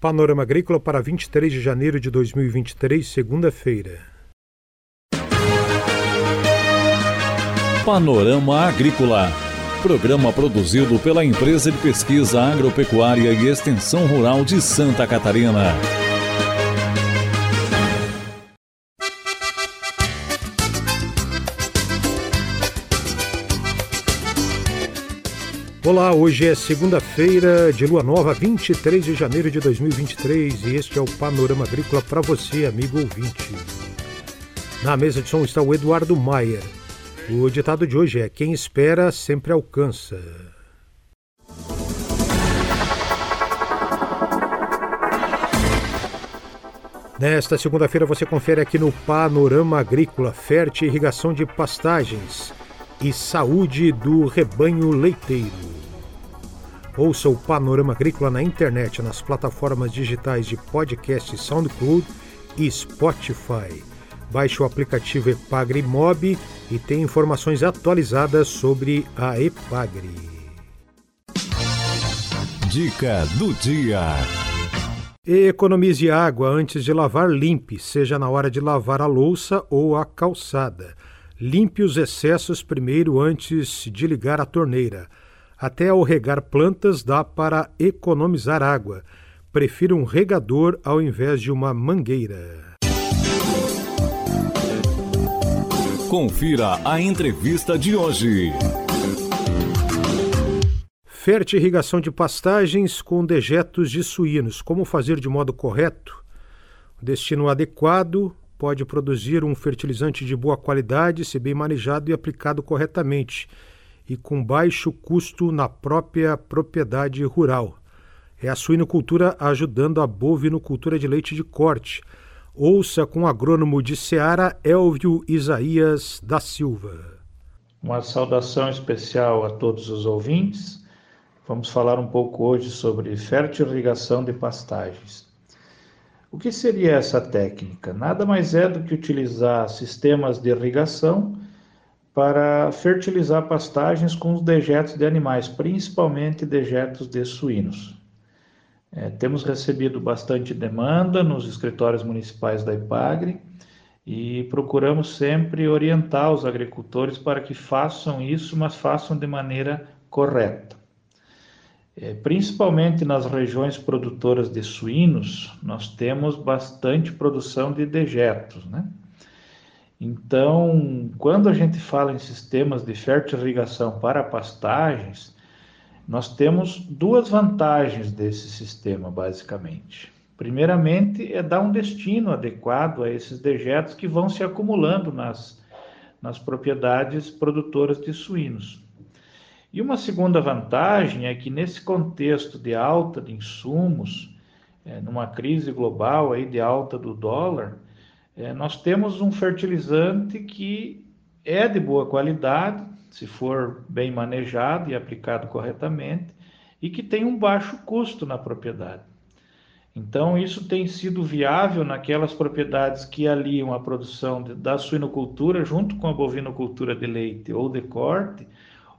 Panorama 0.00 0.42
Agrícola 0.42 0.80
para 0.80 1.02
23 1.02 1.52
de 1.52 1.60
janeiro 1.60 2.00
de 2.00 2.10
2023, 2.10 3.06
segunda-feira. 3.06 3.98
Panorama 7.84 8.66
Agrícola. 8.66 9.30
Programa 9.82 10.32
produzido 10.32 10.98
pela 11.00 11.22
Empresa 11.22 11.70
de 11.70 11.76
Pesquisa 11.76 12.40
Agropecuária 12.40 13.30
e 13.34 13.46
Extensão 13.46 14.06
Rural 14.06 14.42
de 14.42 14.62
Santa 14.62 15.06
Catarina. 15.06 15.74
Olá, 25.82 26.12
hoje 26.12 26.46
é 26.46 26.54
segunda-feira 26.54 27.72
de 27.72 27.86
lua 27.86 28.02
nova, 28.02 28.34
23 28.34 29.02
de 29.02 29.14
janeiro 29.14 29.50
de 29.50 29.60
2023, 29.60 30.66
e 30.66 30.76
este 30.76 30.98
é 30.98 31.00
o 31.00 31.06
Panorama 31.06 31.64
Agrícola 31.64 32.02
para 32.02 32.20
você, 32.20 32.66
amigo 32.66 32.98
ouvinte. 32.98 33.54
Na 34.84 34.94
mesa 34.94 35.22
de 35.22 35.28
som 35.30 35.42
está 35.42 35.62
o 35.62 35.72
Eduardo 35.72 36.14
Maier. 36.14 36.62
O 37.30 37.48
ditado 37.48 37.86
de 37.86 37.96
hoje 37.96 38.20
é: 38.20 38.28
Quem 38.28 38.52
espera 38.52 39.10
sempre 39.10 39.54
alcança. 39.54 40.20
Nesta 47.18 47.56
segunda-feira 47.56 48.04
você 48.04 48.26
confere 48.26 48.60
aqui 48.60 48.78
no 48.78 48.92
Panorama 48.92 49.80
Agrícola, 49.80 50.34
fértil 50.34 50.88
irrigação 50.88 51.32
de 51.32 51.46
pastagens 51.46 52.52
e 53.02 53.12
saúde 53.12 53.92
do 53.92 54.26
rebanho 54.26 54.90
leiteiro. 54.90 55.50
Ouça 56.96 57.28
o 57.28 57.36
Panorama 57.36 57.92
Agrícola 57.92 58.30
na 58.30 58.42
internet, 58.42 59.00
nas 59.00 59.22
plataformas 59.22 59.92
digitais 59.92 60.46
de 60.46 60.56
podcast 60.56 61.36
SoundCloud 61.36 62.06
e 62.58 62.70
Spotify. 62.70 63.82
Baixe 64.30 64.62
o 64.62 64.66
aplicativo 64.66 65.30
Epagre 65.30 65.82
Mob 65.82 66.38
e 66.70 66.78
tem 66.78 67.02
informações 67.02 67.62
atualizadas 67.62 68.48
sobre 68.48 69.06
a 69.16 69.40
Epagre. 69.40 70.14
Dica 72.68 73.26
do 73.38 73.52
dia. 73.54 74.00
Economize 75.26 76.10
água 76.10 76.48
antes 76.48 76.84
de 76.84 76.92
lavar 76.92 77.28
limpe, 77.28 77.78
seja 77.78 78.18
na 78.18 78.28
hora 78.28 78.50
de 78.50 78.60
lavar 78.60 79.02
a 79.02 79.06
louça 79.06 79.64
ou 79.70 79.96
a 79.96 80.04
calçada. 80.04 80.94
Limpe 81.40 81.82
os 81.82 81.96
excessos 81.96 82.62
primeiro 82.62 83.18
antes 83.18 83.88
de 83.90 84.06
ligar 84.06 84.42
a 84.42 84.44
torneira. 84.44 85.08
Até 85.56 85.88
ao 85.88 86.02
regar 86.02 86.42
plantas 86.42 87.02
dá 87.02 87.24
para 87.24 87.70
economizar 87.78 88.62
água. 88.62 89.02
Prefira 89.50 89.94
um 89.94 90.04
regador 90.04 90.78
ao 90.84 91.00
invés 91.00 91.40
de 91.40 91.50
uma 91.50 91.72
mangueira. 91.72 92.76
Confira 96.10 96.78
a 96.84 97.00
entrevista 97.00 97.78
de 97.78 97.96
hoje. 97.96 98.52
Fértil 101.06 101.58
irrigação 101.58 102.02
de 102.02 102.10
pastagens 102.10 103.00
com 103.00 103.24
dejetos 103.24 103.90
de 103.90 104.04
suínos. 104.04 104.60
Como 104.60 104.84
fazer 104.84 105.18
de 105.18 105.28
modo 105.28 105.54
correto? 105.54 106.22
Destino 107.00 107.48
adequado 107.48 108.36
pode 108.60 108.84
produzir 108.84 109.42
um 109.42 109.54
fertilizante 109.54 110.22
de 110.22 110.36
boa 110.36 110.54
qualidade 110.54 111.24
se 111.24 111.38
bem 111.38 111.54
manejado 111.54 112.10
e 112.10 112.12
aplicado 112.12 112.62
corretamente 112.62 113.48
e 114.06 114.18
com 114.18 114.44
baixo 114.44 114.92
custo 114.92 115.50
na 115.50 115.66
própria 115.66 116.36
propriedade 116.36 117.24
rural. 117.24 117.78
É 118.38 118.50
a 118.50 118.54
suinocultura 118.54 119.34
ajudando 119.40 120.02
a 120.02 120.06
bovinocultura 120.06 120.98
de 120.98 121.08
leite 121.08 121.34
de 121.34 121.42
corte. 121.42 122.02
Ouça 122.54 123.06
com 123.06 123.22
o 123.22 123.26
agrônomo 123.26 123.82
de 123.82 123.96
Ceará, 123.96 124.54
Elvio 124.62 125.24
Isaías 125.26 126.20
da 126.22 126.38
Silva. 126.38 127.18
Uma 127.82 128.02
saudação 128.02 128.68
especial 128.68 129.42
a 129.42 129.50
todos 129.52 129.88
os 129.88 130.04
ouvintes. 130.04 130.84
Vamos 131.48 131.70
falar 131.70 131.98
um 131.98 132.08
pouco 132.08 132.44
hoje 132.44 132.68
sobre 132.68 133.16
fertirrigação 133.16 134.22
de 134.22 134.34
pastagens. 134.34 135.29
O 136.32 136.38
que 136.38 136.52
seria 136.52 136.92
essa 136.92 137.20
técnica? 137.20 137.92
Nada 137.92 138.24
mais 138.24 138.54
é 138.54 138.68
do 138.68 138.84
que 138.84 138.94
utilizar 138.94 139.68
sistemas 139.68 140.38
de 140.38 140.50
irrigação 140.50 141.36
para 142.14 142.70
fertilizar 142.70 143.48
pastagens 143.48 144.14
com 144.14 144.34
os 144.34 144.40
dejetos 144.40 144.94
de 144.94 145.04
animais, 145.04 145.48
principalmente 145.48 146.46
dejetos 146.46 147.08
de 147.08 147.24
suínos. 147.24 147.96
É, 148.92 149.10
temos 149.10 149.42
recebido 149.42 150.00
bastante 150.00 150.54
demanda 150.54 151.24
nos 151.24 151.48
escritórios 151.48 152.04
municipais 152.04 152.62
da 152.62 152.74
IPAGRE 152.74 153.40
e 154.06 154.44
procuramos 154.44 155.16
sempre 155.16 155.66
orientar 155.66 156.32
os 156.32 156.44
agricultores 156.44 157.18
para 157.18 157.40
que 157.40 157.54
façam 157.54 158.22
isso, 158.22 158.56
mas 158.56 158.76
façam 158.76 159.16
de 159.18 159.26
maneira 159.26 159.88
correta. 160.08 160.79
É, 162.02 162.14
principalmente 162.14 163.04
nas 163.04 163.26
regiões 163.26 163.76
produtoras 163.76 164.50
de 164.50 164.62
suínos, 164.62 165.52
nós 165.62 165.86
temos 165.88 166.34
bastante 166.34 167.12
produção 167.12 167.72
de 167.72 167.84
dejetos, 167.84 168.64
né? 168.64 168.86
Então, 170.00 171.10
quando 171.18 171.46
a 171.50 171.52
gente 171.52 171.78
fala 171.78 172.10
em 172.10 172.18
sistemas 172.18 172.82
de 172.86 172.94
fertirrigação 172.94 174.00
para 174.00 174.22
pastagens, 174.22 175.36
nós 176.08 176.34
temos 176.34 176.78
duas 176.78 177.28
vantagens 177.28 178.10
desse 178.10 178.48
sistema, 178.48 179.10
basicamente. 179.10 180.10
Primeiramente, 180.38 181.30
é 181.34 181.42
dar 181.42 181.60
um 181.60 181.70
destino 181.70 182.30
adequado 182.30 183.02
a 183.02 183.10
esses 183.10 183.40
dejetos 183.40 183.92
que 183.92 184.08
vão 184.08 184.26
se 184.30 184.42
acumulando 184.42 185.12
nas, 185.12 185.62
nas 186.22 186.38
propriedades 186.38 187.28
produtoras 187.28 188.00
de 188.00 188.14
suínos. 188.14 188.82
E 189.72 189.80
uma 189.80 189.96
segunda 189.96 190.40
vantagem 190.40 191.26
é 191.26 191.34
que, 191.34 191.48
nesse 191.48 191.80
contexto 191.80 192.58
de 192.58 192.74
alta 192.74 193.20
de 193.20 193.32
insumos, 193.32 194.34
é, 194.84 195.00
numa 195.00 195.28
crise 195.28 195.70
global 195.70 196.32
aí 196.32 196.44
de 196.44 196.60
alta 196.60 196.98
do 196.98 197.14
dólar, 197.14 197.78
é, 198.36 198.52
nós 198.52 198.82
temos 198.82 199.20
um 199.20 199.30
fertilizante 199.30 200.40
que 200.40 201.04
é 201.44 201.68
de 201.68 201.78
boa 201.78 202.06
qualidade, 202.06 202.84
se 203.10 203.26
for 203.26 203.84
bem 203.88 204.10
manejado 204.10 204.90
e 204.90 204.94
aplicado 204.94 205.46
corretamente, 205.46 206.34
e 206.82 206.90
que 206.90 207.02
tem 207.02 207.24
um 207.24 207.38
baixo 207.38 207.78
custo 207.84 208.26
na 208.26 208.38
propriedade. 208.38 209.02
Então, 209.94 210.38
isso 210.38 210.66
tem 210.66 210.86
sido 210.86 211.22
viável 211.22 211.84
naquelas 211.84 212.32
propriedades 212.32 213.04
que 213.04 213.26
aliam 213.26 213.72
a 213.72 213.80
produção 213.80 214.42
de, 214.42 214.54
da 214.54 214.78
suinocultura 214.78 215.64
junto 215.64 215.96
com 215.96 216.06
a 216.06 216.12
bovinocultura 216.12 216.94
de 216.94 217.06
leite 217.06 217.52
ou 217.52 217.68
de 217.68 217.82
corte, 217.82 218.46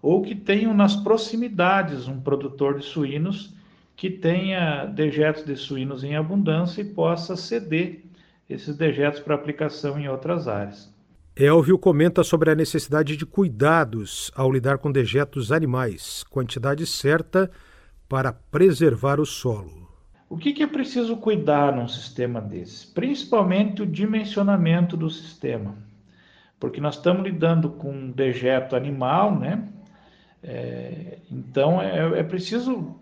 ou 0.02 0.22
que 0.22 0.36
tenham 0.36 0.74
nas 0.74 0.96
proximidades 0.96 2.08
um 2.08 2.20
produtor 2.20 2.80
de 2.80 2.86
suínos 2.86 3.54
que 3.96 4.10
tenha 4.10 4.86
dejetos 4.86 5.44
de 5.44 5.56
suínos 5.56 6.04
em 6.04 6.16
abundância 6.16 6.82
e 6.82 6.86
possa 6.86 7.36
ceder 7.36 8.04
esses 8.50 8.76
dejetos 8.76 9.20
para 9.20 9.36
aplicação 9.36 10.00
em 10.00 10.08
outras 10.08 10.48
áreas. 10.48 10.92
Elvio 11.36 11.78
comenta 11.78 12.24
sobre 12.24 12.52
a 12.52 12.56
necessidade 12.56 13.16
de 13.16 13.26
cuidados 13.26 14.32
ao 14.36 14.52
lidar 14.52 14.80
com 14.80 14.92
dejetos 14.92 15.52
animais, 15.52 16.24
quantidade 16.30 16.86
certa 16.86 17.50
para 18.10 18.34
preservar 18.34 19.20
o 19.20 19.26
solo. 19.26 19.88
O 20.28 20.38
que, 20.38 20.52
que 20.52 20.64
é 20.64 20.68
preciso 20.68 21.16
cuidar 21.18 21.76
num 21.76 21.88
sistema 21.88 22.42
desse? 22.42 22.88
Principalmente 22.88 23.82
o 23.82 23.86
dimensionamento 23.86 24.98
do 24.98 25.10
sistema, 25.10 25.76
porque 26.60 26.82
nós 26.82 26.96
estamos 26.96 27.24
lidando 27.24 27.70
com 27.70 27.92
um 27.92 28.12
dejeto 28.12 28.76
animal, 28.76 29.38
né? 29.38 29.68
É, 30.44 31.20
então 31.30 31.82
é, 31.82 32.20
é 32.20 32.24
preciso 32.24 32.96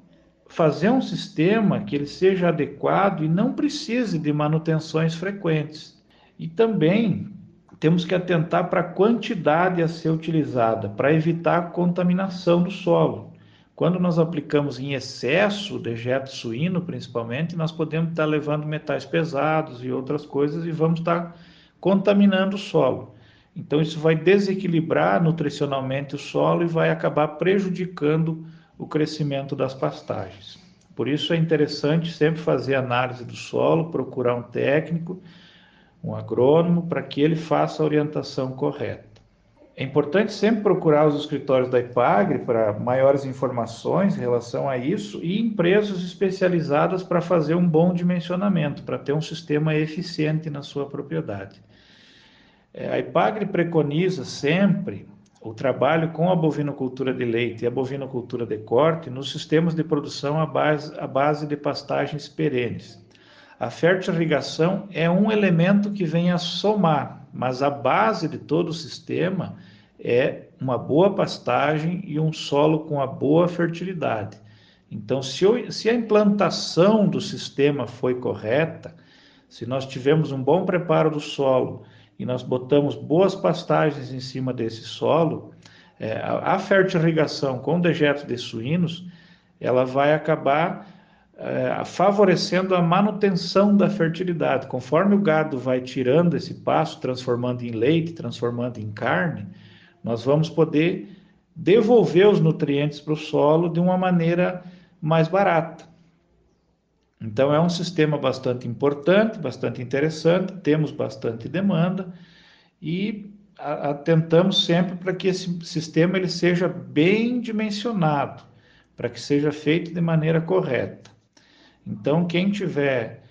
fazer 0.48 0.90
um 0.90 1.02
sistema 1.02 1.82
que 1.82 1.96
ele 1.96 2.08
seja 2.08 2.50
adequado 2.50 3.24
e 3.24 3.30
não 3.30 3.54
precise 3.54 4.18
de 4.18 4.34
manutenções 4.34 5.16
frequentes. 5.16 5.98
E 6.38 6.48
também 6.48 7.32
temos 7.80 8.04
que 8.04 8.14
atentar 8.14 8.70
para 8.70 8.82
a 8.82 8.92
quantidade 8.92 9.82
a 9.82 9.88
ser 9.88 10.10
utilizada, 10.10 10.90
para 10.90 11.14
evitar 11.14 11.58
a 11.60 11.66
contaminação 11.68 12.64
do 12.64 12.72
solo. 12.72 13.30
Quando 13.76 13.98
nós 13.98 14.20
aplicamos 14.20 14.78
em 14.78 14.94
excesso 14.94 15.80
dejeto 15.80 16.30
suíno, 16.30 16.82
principalmente, 16.82 17.56
nós 17.56 17.72
podemos 17.72 18.10
estar 18.10 18.26
levando 18.26 18.66
metais 18.66 19.06
pesados 19.06 19.82
e 19.82 19.90
outras 19.90 20.26
coisas 20.26 20.66
e 20.66 20.72
vamos 20.72 21.00
estar 21.00 21.38
contaminando 21.80 22.58
o 22.58 22.60
solo. 22.60 23.16
Então, 23.56 23.82
isso 23.82 24.00
vai 24.00 24.16
desequilibrar 24.16 25.22
nutricionalmente 25.22 26.16
o 26.16 26.20
solo 26.20 26.64
e 26.64 26.68
vai 26.68 26.90
acabar 26.90 27.28
prejudicando 27.30 28.46
o 28.78 28.88
crescimento 28.88 29.56
das 29.56 29.74
pastagens. 29.74 30.58
Por 30.96 31.08
isso 31.08 31.34
é 31.34 31.38
interessante 31.38 32.12
sempre 32.12 32.42
fazer 32.42 32.76
análise 32.76 33.24
do 33.24 33.36
solo, 33.36 33.90
procurar 33.90 34.36
um 34.36 34.44
técnico, 34.44 35.22
um 36.04 36.16
agrônomo, 36.16 36.88
para 36.88 37.02
que 37.02 37.22
ele 37.22 37.36
faça 37.36 37.82
a 37.82 37.86
orientação 37.86 38.52
correta. 38.52 39.10
É 39.80 39.84
importante 39.86 40.34
sempre 40.34 40.62
procurar 40.64 41.08
os 41.08 41.18
escritórios 41.18 41.70
da 41.70 41.80
IPAGRE 41.80 42.40
para 42.40 42.74
maiores 42.74 43.24
informações 43.24 44.18
em 44.18 44.20
relação 44.20 44.68
a 44.68 44.78
isso 44.78 45.24
e 45.24 45.40
empresas 45.40 46.04
especializadas 46.04 47.02
para 47.02 47.22
fazer 47.22 47.56
um 47.56 47.66
bom 47.66 47.94
dimensionamento, 47.94 48.84
para 48.84 48.98
ter 48.98 49.14
um 49.14 49.22
sistema 49.22 49.74
eficiente 49.74 50.50
na 50.50 50.62
sua 50.64 50.86
propriedade. 50.86 51.62
É, 52.74 52.90
a 52.90 53.00
IPAGRE 53.00 53.48
preconiza 53.48 54.24
sempre 54.24 55.08
o 55.42 55.54
trabalho 55.54 56.12
com 56.12 56.30
a 56.30 56.36
bovinocultura 56.36 57.14
de 57.14 57.26
leite 57.26 57.64
e 57.64 57.68
a 57.68 57.72
bovinocultura 57.72 58.46
de 58.46 58.58
corte 58.60 59.10
nos 59.10 59.32
sistemas 59.32 59.74
de 59.74 59.84
produção 59.84 60.40
à 60.40 60.46
base, 60.46 60.94
à 61.00 61.08
base 61.08 61.48
de 61.48 61.56
pastagens 61.56 62.28
perenes. 62.28 63.04
A 63.60 63.70
fertirrigação 63.70 64.88
é 64.92 65.10
um 65.10 65.32
elemento 65.32 65.92
que 65.92 66.06
vem 66.06 66.32
a 66.32 66.38
somar, 66.38 67.28
mas 67.34 67.62
a 67.62 67.70
base 67.70 68.28
de 68.28 68.38
todo 68.38 68.70
o 68.70 68.74
sistema 68.74 69.56
é 70.00 70.44
uma 70.62 70.78
boa 70.78 71.14
pastagem 71.14 72.02
e 72.06 72.20
um 72.20 72.32
solo 72.32 72.82
com 72.82 73.02
a 73.02 73.08
boa 73.08 73.48
fertilidade. 73.48 74.38
Então, 74.92 75.22
se, 75.22 75.44
eu, 75.44 75.72
se 75.72 75.90
a 75.90 75.94
implantação 75.94 77.08
do 77.08 77.20
sistema 77.20 77.86
foi 77.86 78.16
correta, 78.16 78.96
se 79.48 79.66
nós 79.66 79.86
tivemos 79.86 80.32
um 80.32 80.42
bom 80.42 80.66
preparo 80.66 81.12
do 81.12 81.20
solo 81.20 81.84
e 82.20 82.26
nós 82.26 82.44
botamos 82.44 82.96
boas 82.96 83.34
pastagens 83.34 84.12
em 84.12 84.20
cima 84.20 84.54
desse 84.54 84.82
solo, 84.82 85.54
é, 85.98 86.18
a, 86.18 86.56
a 86.56 86.60
fertirrigação 86.60 87.60
com 87.60 87.80
dejetos 87.80 88.26
de 88.26 88.38
suínos, 88.38 89.06
ela 89.60 89.86
vai 89.86 90.14
acabar 90.14 90.86
é, 91.38 91.84
favorecendo 91.86 92.76
a 92.76 92.82
manutenção 92.82 93.76
da 93.76 93.90
fertilidade. 93.90 94.68
Conforme 94.68 95.16
o 95.16 95.22
gado 95.22 95.58
vai 95.58 95.80
tirando 95.80 96.36
esse 96.36 96.54
pasto, 96.54 97.00
transformando 97.00 97.64
em 97.64 97.72
leite, 97.72 98.12
transformando 98.12 98.78
em 98.78 98.92
carne, 98.92 99.48
nós 100.04 100.26
vamos 100.26 100.50
poder 100.50 101.10
devolver 101.56 102.28
os 102.28 102.42
nutrientes 102.42 103.00
para 103.00 103.14
o 103.14 103.18
solo 103.18 103.70
de 103.70 103.80
uma 103.80 103.98
maneira 103.98 104.64
mais 105.02 105.30
barata. 105.30 105.89
Então, 107.22 107.54
é 107.54 107.60
um 107.60 107.70
sistema 107.70 108.18
bastante 108.18 108.68
importante, 108.68 109.40
bastante 109.40 109.82
interessante, 109.82 110.54
temos 110.58 110.92
bastante 110.92 111.50
demanda 111.50 112.14
e 112.82 113.34
atentamos 113.58 114.66
sempre 114.66 114.96
para 114.96 115.14
que 115.14 115.28
esse 115.28 115.60
sistema 115.66 116.18
ele 116.18 116.30
seja 116.30 116.70
bem 116.70 117.42
dimensionado, 117.42 118.44
para 118.96 119.10
que 119.10 119.20
seja 119.20 119.52
feito 119.52 119.94
de 119.94 120.00
maneira 120.00 120.40
correta. 120.40 121.12
Então, 121.86 122.26
quem 122.26 122.52
tiver 122.52 123.24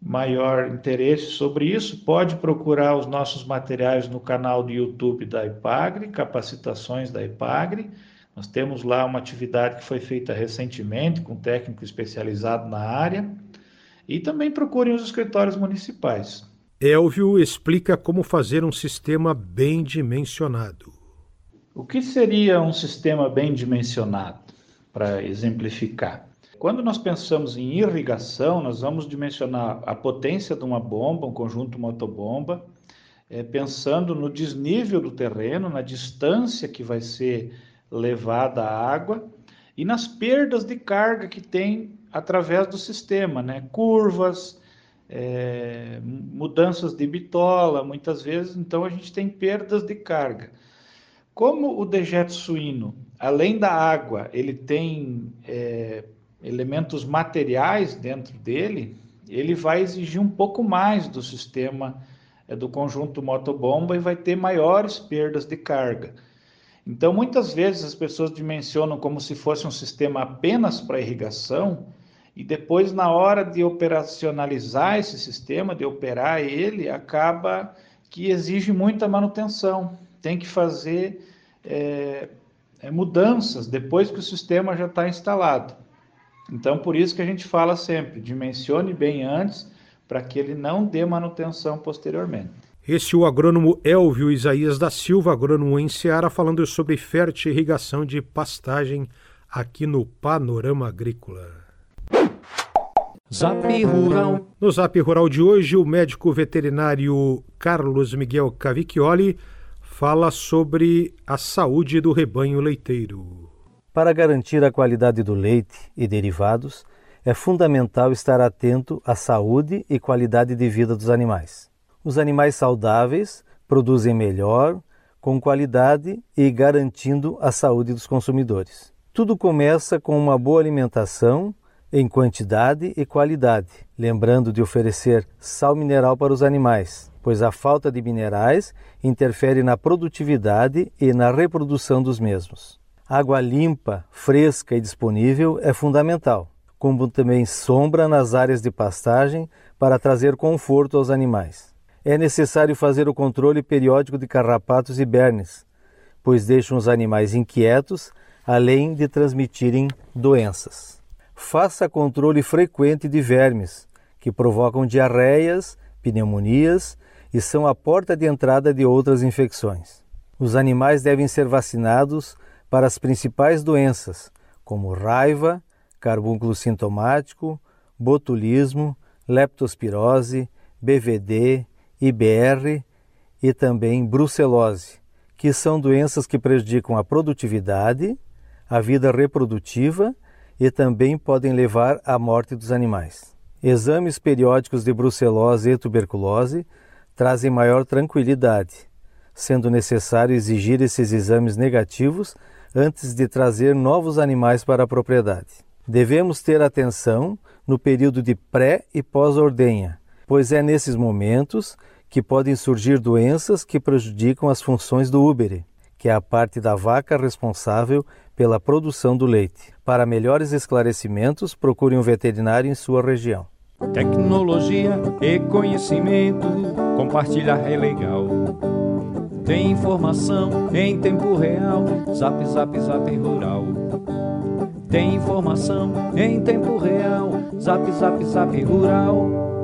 maior 0.00 0.68
interesse 0.68 1.26
sobre 1.32 1.66
isso, 1.66 2.04
pode 2.04 2.36
procurar 2.36 2.96
os 2.96 3.06
nossos 3.06 3.44
materiais 3.44 4.08
no 4.08 4.20
canal 4.20 4.62
do 4.62 4.70
YouTube 4.70 5.24
da 5.24 5.46
IPAGRE, 5.46 6.08
Capacitações 6.08 7.10
da 7.10 7.24
IPAGRE, 7.24 7.90
nós 8.34 8.46
temos 8.46 8.82
lá 8.82 9.04
uma 9.04 9.18
atividade 9.18 9.76
que 9.76 9.84
foi 9.84 10.00
feita 10.00 10.32
recentemente 10.32 11.20
com 11.20 11.34
um 11.34 11.40
técnico 11.40 11.84
especializado 11.84 12.68
na 12.68 12.78
área 12.78 13.30
e 14.08 14.18
também 14.18 14.50
procurem 14.50 14.94
os 14.94 15.04
escritórios 15.04 15.56
municipais. 15.56 16.44
Elvio 16.80 17.38
explica 17.38 17.96
como 17.96 18.22
fazer 18.22 18.64
um 18.64 18.72
sistema 18.72 19.32
bem 19.32 19.82
dimensionado. 19.82 20.92
O 21.74 21.84
que 21.84 22.02
seria 22.02 22.60
um 22.60 22.72
sistema 22.72 23.28
bem 23.28 23.54
dimensionado? 23.54 24.40
Para 24.92 25.22
exemplificar. 25.22 26.28
Quando 26.58 26.82
nós 26.82 26.98
pensamos 26.98 27.56
em 27.56 27.78
irrigação, 27.78 28.62
nós 28.62 28.80
vamos 28.80 29.08
dimensionar 29.08 29.82
a 29.84 29.94
potência 29.94 30.54
de 30.54 30.64
uma 30.64 30.78
bomba, 30.78 31.26
um 31.26 31.32
conjunto 31.32 31.78
motobomba, 31.78 32.64
é, 33.28 33.42
pensando 33.42 34.14
no 34.14 34.30
desnível 34.30 35.00
do 35.00 35.10
terreno, 35.10 35.68
na 35.68 35.82
distância 35.82 36.68
que 36.68 36.82
vai 36.82 37.00
ser 37.00 37.52
levada 37.94 38.62
a 38.62 38.92
água 38.92 39.24
e 39.76 39.84
nas 39.84 40.06
perdas 40.06 40.64
de 40.64 40.76
carga 40.76 41.28
que 41.28 41.40
tem 41.40 41.92
através 42.12 42.66
do 42.66 42.76
sistema, 42.76 43.42
né? 43.42 43.64
Curvas, 43.72 44.60
é, 45.08 46.00
mudanças 46.02 46.94
de 46.94 47.06
bitola, 47.06 47.84
muitas 47.84 48.22
vezes, 48.22 48.56
então 48.56 48.84
a 48.84 48.88
gente 48.88 49.12
tem 49.12 49.28
perdas 49.28 49.84
de 49.84 49.94
carga. 49.94 50.50
Como 51.32 51.80
o 51.80 51.84
dejeto 51.84 52.32
suíno, 52.32 52.94
além 53.18 53.58
da 53.58 53.72
água, 53.72 54.28
ele 54.32 54.54
tem 54.54 55.32
é, 55.46 56.04
elementos 56.42 57.04
materiais 57.04 57.94
dentro 57.94 58.36
dele, 58.38 58.96
ele 59.28 59.54
vai 59.54 59.82
exigir 59.82 60.20
um 60.20 60.28
pouco 60.28 60.62
mais 60.62 61.08
do 61.08 61.22
sistema 61.22 62.00
é, 62.46 62.54
do 62.54 62.68
conjunto 62.68 63.22
motobomba 63.22 63.96
e 63.96 63.98
vai 63.98 64.14
ter 64.14 64.36
maiores 64.36 64.98
perdas 64.98 65.44
de 65.44 65.56
carga. 65.56 66.14
Então, 66.86 67.12
muitas 67.12 67.54
vezes 67.54 67.84
as 67.84 67.94
pessoas 67.94 68.32
dimensionam 68.32 68.98
como 68.98 69.20
se 69.20 69.34
fosse 69.34 69.66
um 69.66 69.70
sistema 69.70 70.22
apenas 70.22 70.80
para 70.80 71.00
irrigação, 71.00 71.86
e 72.36 72.42
depois, 72.42 72.92
na 72.92 73.10
hora 73.10 73.44
de 73.44 73.62
operacionalizar 73.62 74.98
esse 74.98 75.18
sistema, 75.18 75.74
de 75.74 75.84
operar 75.84 76.40
ele, 76.40 76.88
acaba 76.88 77.74
que 78.10 78.28
exige 78.30 78.72
muita 78.72 79.06
manutenção. 79.06 79.96
Tem 80.20 80.36
que 80.36 80.46
fazer 80.46 81.24
é, 81.64 82.28
mudanças 82.90 83.66
depois 83.68 84.10
que 84.10 84.18
o 84.18 84.22
sistema 84.22 84.76
já 84.76 84.86
está 84.86 85.08
instalado. 85.08 85.74
Então, 86.52 86.78
por 86.78 86.96
isso 86.96 87.14
que 87.14 87.22
a 87.22 87.26
gente 87.26 87.44
fala 87.44 87.76
sempre, 87.76 88.20
dimensione 88.20 88.92
bem 88.92 89.22
antes, 89.22 89.72
para 90.06 90.20
que 90.20 90.38
ele 90.38 90.54
não 90.54 90.84
dê 90.84 91.04
manutenção 91.04 91.78
posteriormente. 91.78 92.50
Este 92.86 93.14
é 93.14 93.18
o 93.18 93.24
agrônomo 93.24 93.80
Elvio 93.82 94.30
Isaías 94.30 94.78
da 94.78 94.90
Silva, 94.90 95.32
agrônomo 95.32 95.80
em 95.80 95.88
Seara, 95.88 96.28
falando 96.28 96.66
sobre 96.66 96.98
fértil 96.98 97.50
irrigação 97.50 98.04
de 98.04 98.20
pastagem 98.20 99.08
aqui 99.50 99.86
no 99.86 100.04
Panorama 100.04 100.86
Agrícola. 100.86 101.50
Zap 103.32 103.84
Rural. 103.84 104.46
No 104.60 104.70
Zap 104.70 105.00
Rural 105.00 105.30
de 105.30 105.40
hoje, 105.40 105.78
o 105.78 105.84
médico 105.86 106.30
veterinário 106.30 107.42
Carlos 107.58 108.12
Miguel 108.12 108.52
Cavicchioli 108.52 109.38
fala 109.80 110.30
sobre 110.30 111.14
a 111.26 111.38
saúde 111.38 112.02
do 112.02 112.12
rebanho 112.12 112.60
leiteiro. 112.60 113.50
Para 113.94 114.12
garantir 114.12 114.62
a 114.62 114.70
qualidade 114.70 115.22
do 115.22 115.32
leite 115.32 115.90
e 115.96 116.06
derivados, 116.06 116.84
é 117.24 117.32
fundamental 117.32 118.12
estar 118.12 118.42
atento 118.42 119.00
à 119.06 119.14
saúde 119.14 119.86
e 119.88 119.98
qualidade 119.98 120.54
de 120.54 120.68
vida 120.68 120.94
dos 120.94 121.08
animais. 121.08 121.72
Os 122.04 122.18
animais 122.18 122.54
saudáveis 122.54 123.42
produzem 123.66 124.12
melhor, 124.12 124.78
com 125.22 125.40
qualidade 125.40 126.22
e 126.36 126.50
garantindo 126.50 127.38
a 127.40 127.50
saúde 127.50 127.94
dos 127.94 128.06
consumidores. 128.06 128.92
Tudo 129.10 129.38
começa 129.38 129.98
com 129.98 130.18
uma 130.18 130.36
boa 130.36 130.60
alimentação 130.60 131.54
em 131.90 132.06
quantidade 132.06 132.92
e 132.94 133.06
qualidade, 133.06 133.70
lembrando 133.98 134.52
de 134.52 134.60
oferecer 134.60 135.26
sal 135.40 135.74
mineral 135.74 136.14
para 136.14 136.30
os 136.30 136.42
animais, 136.42 137.10
pois 137.22 137.40
a 137.40 137.50
falta 137.50 137.90
de 137.90 138.02
minerais 138.02 138.74
interfere 139.02 139.62
na 139.62 139.74
produtividade 139.74 140.92
e 141.00 141.14
na 141.14 141.30
reprodução 141.30 142.02
dos 142.02 142.20
mesmos. 142.20 142.78
Água 143.08 143.40
limpa, 143.40 144.04
fresca 144.10 144.76
e 144.76 144.80
disponível 144.80 145.58
é 145.62 145.72
fundamental, 145.72 146.50
como 146.78 147.08
também 147.08 147.46
sombra 147.46 148.06
nas 148.06 148.34
áreas 148.34 148.60
de 148.60 148.70
pastagem 148.70 149.48
para 149.78 149.98
trazer 149.98 150.36
conforto 150.36 150.98
aos 150.98 151.08
animais 151.08 151.73
é 152.04 152.18
necessário 152.18 152.76
fazer 152.76 153.08
o 153.08 153.14
controle 153.14 153.62
periódico 153.62 154.18
de 154.18 154.26
carrapatos 154.26 155.00
e 155.00 155.04
bernes, 155.06 155.64
pois 156.22 156.46
deixam 156.46 156.76
os 156.76 156.86
animais 156.86 157.34
inquietos, 157.34 158.12
além 158.46 158.94
de 158.94 159.08
transmitirem 159.08 159.88
doenças. 160.14 161.02
Faça 161.34 161.88
controle 161.88 162.42
frequente 162.42 163.08
de 163.08 163.20
vermes, 163.22 163.88
que 164.20 164.30
provocam 164.30 164.86
diarreias, 164.86 165.78
pneumonias 166.02 166.98
e 167.32 167.40
são 167.40 167.66
a 167.66 167.74
porta 167.74 168.16
de 168.16 168.26
entrada 168.26 168.72
de 168.72 168.84
outras 168.84 169.22
infecções. 169.22 170.02
Os 170.38 170.54
animais 170.54 171.02
devem 171.02 171.26
ser 171.26 171.46
vacinados 171.46 172.36
para 172.68 172.86
as 172.86 172.98
principais 172.98 173.62
doenças, 173.62 174.30
como 174.64 174.92
raiva, 174.92 175.62
carbúnculo 175.98 176.54
sintomático, 176.54 177.58
botulismo, 177.98 178.96
leptospirose, 179.26 180.48
BVD, 180.80 181.66
IBR 182.08 182.84
e 183.42 183.54
também 183.54 184.04
brucelose, 184.04 184.98
que 185.38 185.52
são 185.52 185.80
doenças 185.80 186.26
que 186.26 186.38
prejudicam 186.38 186.96
a 186.96 187.04
produtividade, 187.04 188.18
a 188.68 188.80
vida 188.80 189.10
reprodutiva 189.10 190.14
e 190.60 190.70
também 190.70 191.16
podem 191.16 191.54
levar 191.54 192.00
à 192.04 192.18
morte 192.18 192.54
dos 192.54 192.70
animais. 192.70 193.34
Exames 193.62 194.18
periódicos 194.18 194.84
de 194.84 194.92
brucelose 194.92 195.70
e 195.70 195.78
tuberculose 195.78 196.66
trazem 197.16 197.50
maior 197.50 197.86
tranquilidade, 197.86 198.86
sendo 199.34 199.70
necessário 199.70 200.34
exigir 200.34 200.82
esses 200.82 201.10
exames 201.10 201.56
negativos 201.56 202.36
antes 202.74 203.14
de 203.14 203.26
trazer 203.26 203.74
novos 203.74 204.18
animais 204.18 204.62
para 204.62 204.82
a 204.82 204.86
propriedade. 204.86 205.64
Devemos 205.88 206.42
ter 206.42 206.60
atenção 206.60 207.38
no 207.66 207.78
período 207.78 208.22
de 208.22 208.34
pré 208.34 208.84
e 208.92 209.02
pós-ordenha, 209.02 209.98
pois 210.26 210.52
é 210.52 210.62
nesses 210.62 210.96
momentos 210.96 211.76
que 212.14 212.22
podem 212.22 212.54
surgir 212.54 213.00
doenças 213.00 213.64
que 213.64 213.80
prejudicam 213.80 214.48
as 214.48 214.62
funções 214.62 215.10
do 215.10 215.20
úbere, 215.20 215.64
que 215.98 216.08
é 216.08 216.12
a 216.12 216.20
parte 216.20 216.60
da 216.60 216.76
vaca 216.76 217.16
responsável 217.16 218.06
pela 218.36 218.60
produção 218.60 219.16
do 219.16 219.26
leite. 219.26 219.74
Para 219.84 220.06
melhores 220.06 220.52
esclarecimentos, 220.52 221.56
procure 221.56 221.98
um 221.98 222.02
veterinário 222.02 222.70
em 222.70 222.74
sua 222.76 223.02
região. 223.02 223.48
Tecnologia 223.92 224.92
e 225.20 225.40
conhecimento, 225.40 226.46
compartilhar 226.96 227.68
é 227.68 227.76
legal. 227.76 228.28
Tem 229.44 229.72
informação 229.72 230.72
em 230.72 231.00
tempo 231.00 231.34
real, 231.34 231.84
zap 232.14 232.46
zap 232.46 232.78
zap 232.78 233.16
rural. 233.16 233.64
Tem 234.88 235.16
informação 235.16 235.92
em 236.14 236.40
tempo 236.42 236.76
real, 236.78 237.32
zap 237.58 237.90
zap 237.90 238.24
zap 238.24 238.62
rural. 238.62 239.63